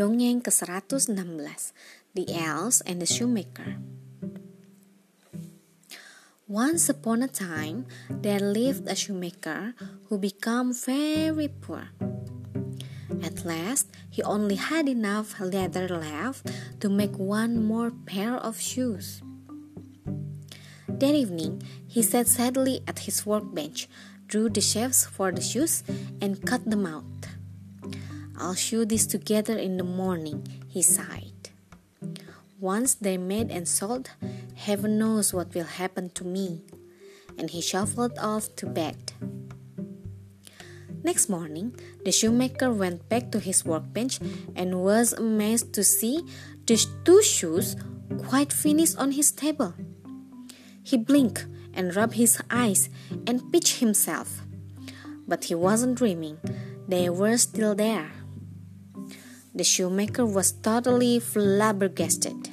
[0.00, 1.12] Dongeng ke-116
[2.16, 2.40] The hmm.
[2.40, 3.76] Elves and the Shoemaker
[6.48, 9.76] Once upon a time, there lived a shoemaker
[10.08, 11.92] who became very poor.
[13.20, 16.48] At last, he only had enough leather left
[16.80, 19.20] to make one more pair of shoes.
[20.88, 23.84] That evening, he sat sadly at his workbench,
[24.24, 25.84] drew the shapes for the shoes,
[26.24, 27.04] and cut them out.
[28.40, 31.50] I'll sew this together in the morning, he sighed.
[32.58, 34.08] Once they're made and sold,
[34.54, 36.62] heaven knows what will happen to me.
[37.36, 39.12] And he shuffled off to bed.
[41.04, 44.20] Next morning, the shoemaker went back to his workbench
[44.56, 46.24] and was amazed to see
[46.66, 47.76] the two shoes
[48.24, 49.74] quite finished on his table.
[50.82, 52.88] He blinked and rubbed his eyes
[53.26, 54.40] and pitched himself.
[55.28, 56.38] But he wasn't dreaming,
[56.88, 58.10] they were still there.
[59.54, 62.48] The shoemaker was totally flabbergasted.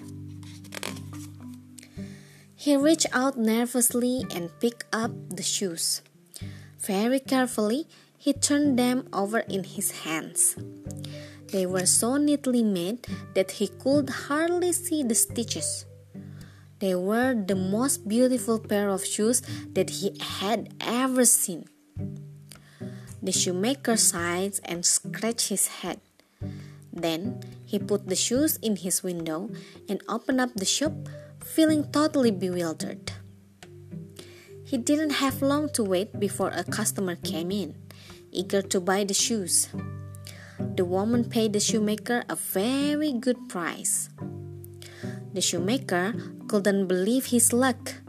[2.55, 6.01] He reached out nervously and picked up the shoes.
[6.79, 7.87] Very carefully,
[8.17, 10.57] he turned them over in his hands.
[11.51, 15.85] They were so neatly made that he could hardly see the stitches.
[16.79, 19.41] They were the most beautiful pair of shoes
[19.73, 21.65] that he had ever seen.
[23.21, 25.99] The shoemaker sighed and scratched his head.
[26.97, 29.49] Then he put the shoes in his window
[29.87, 30.93] and opened up the shop,
[31.43, 33.13] feeling totally bewildered.
[34.65, 37.77] He didn't have long to wait before a customer came in,
[38.31, 39.69] eager to buy the shoes.
[40.59, 44.09] The woman paid the shoemaker a very good price.
[45.33, 46.15] The shoemaker
[46.47, 48.01] couldn't believe his luck.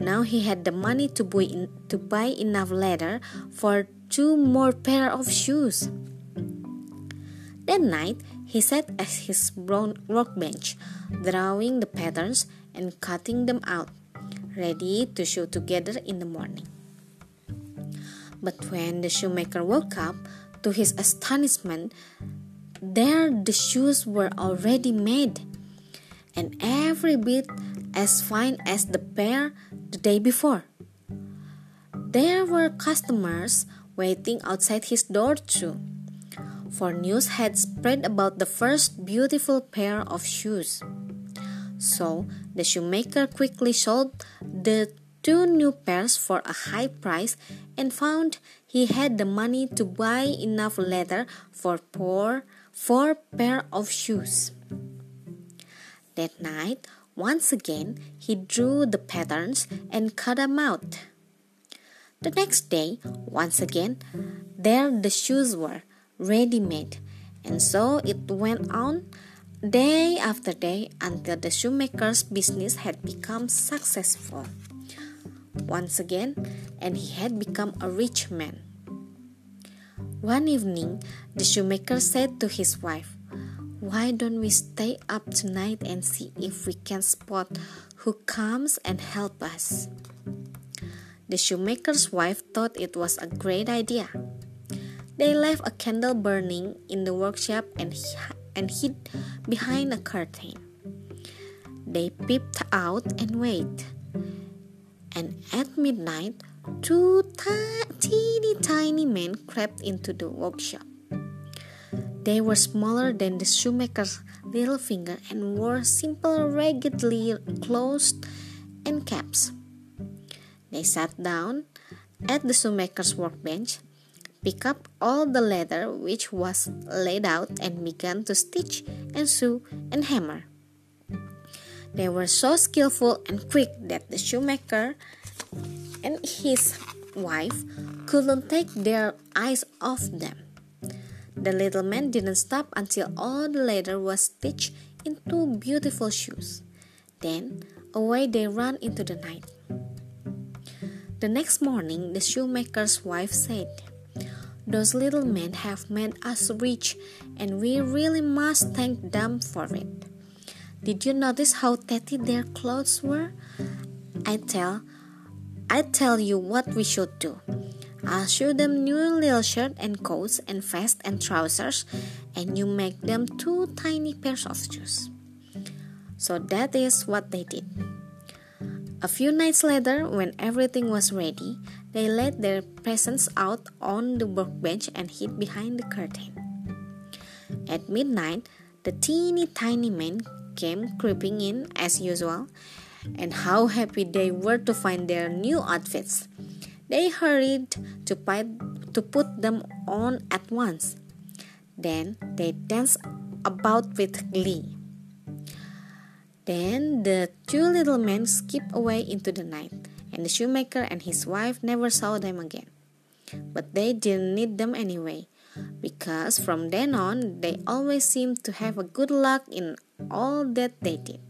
[0.00, 3.20] Now he had the money to buy, to buy enough leather
[3.52, 5.90] for two more pair of shoes.
[7.64, 10.76] That night, he sat at his brown workbench,
[11.22, 13.88] drawing the patterns and cutting them out,
[14.56, 16.66] ready to sew together in the morning.
[18.42, 20.16] But when the shoemaker woke up,
[20.62, 21.92] to his astonishment,
[22.80, 25.42] there the shoes were already made,
[26.34, 27.46] and every bit
[27.94, 30.64] as fine as the pair the day before.
[31.94, 35.78] There were customers waiting outside his door too
[36.72, 40.82] for news had spread about the first beautiful pair of shoes.
[41.78, 47.36] So the shoemaker quickly sold the two new pairs for a high price
[47.76, 53.90] and found he had the money to buy enough leather for four, four pair of
[53.90, 54.52] shoes.
[56.14, 60.98] That night, once again, he drew the patterns and cut them out.
[62.20, 63.98] The next day, once again,
[64.56, 65.82] there the shoes were,
[66.22, 67.02] ready made,
[67.44, 69.10] and so it went on
[69.58, 74.46] day after day until the shoemaker's business had become successful
[75.66, 76.34] once again
[76.80, 78.62] and he had become a rich man.
[80.20, 81.02] One evening,
[81.34, 83.16] the shoemaker said to his wife,
[83.80, 87.58] Why don't we stay up tonight and see if we can spot
[88.06, 89.88] who comes and help us?
[91.28, 94.10] The shoemaker's wife thought it was a great idea.
[95.22, 97.94] They left a candle burning in the workshop and,
[98.58, 99.06] and hid
[99.48, 100.58] behind a curtain.
[101.86, 103.86] They peeped out and waited.
[105.14, 106.42] And at midnight,
[106.82, 107.22] two
[108.02, 110.82] teeny tiny men crept into the workshop.
[112.26, 118.18] They were smaller than the shoemaker's little finger and wore simple, raggedly clothes
[118.84, 119.52] and caps.
[120.72, 121.70] They sat down
[122.28, 123.78] at the shoemaker's workbench
[124.42, 128.82] pick up all the leather which was laid out and began to stitch
[129.14, 130.44] and sew and hammer.
[131.94, 134.96] They were so skillful and quick that the shoemaker
[136.02, 136.78] and his
[137.14, 137.62] wife
[138.06, 140.38] couldn't take their eyes off them.
[141.36, 144.72] The little man didn't stop until all the leather was stitched
[145.04, 146.62] into beautiful shoes.
[147.20, 147.62] Then
[147.94, 149.44] away they ran into the night.
[151.20, 153.68] The next morning, the shoemaker's wife said,
[154.66, 156.96] those little men have made us rich,
[157.36, 160.06] and we really must thank them for it.
[160.82, 163.32] Did you notice how tatty their clothes were?
[164.26, 164.82] I tell
[165.70, 167.40] I tell you what we should do.
[168.04, 171.86] I'll show them new little shirt and coats and vest and trousers,
[172.34, 175.08] and you make them two tiny pairs of shoes.
[176.18, 177.64] So that is what they did.
[179.02, 181.58] A few nights later, when everything was ready,
[181.92, 186.32] they laid their presents out on the workbench and hid behind the curtain.
[187.68, 188.48] At midnight,
[188.82, 190.26] The teeny tiny men
[190.58, 192.50] came creeping in as usual,
[193.14, 196.26] and how happy they were to find their new outfits.
[196.90, 197.70] They hurried
[198.10, 198.18] to,
[198.92, 200.96] to put them on at once.
[201.78, 202.98] Then they danced
[203.46, 204.74] about with glee.
[206.44, 211.26] Then the two little men skipped away into the night, and the shoemaker and his
[211.26, 212.68] wife never saw them again.
[213.32, 215.26] But they didn't need them anyway,
[215.80, 219.80] because from then on they always seemed to have a good luck in
[220.12, 221.24] all that they did.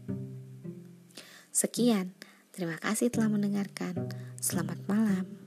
[1.53, 2.11] Sekian,
[2.51, 4.11] terima kasih telah mendengarkan.
[4.41, 5.42] Selamat malam.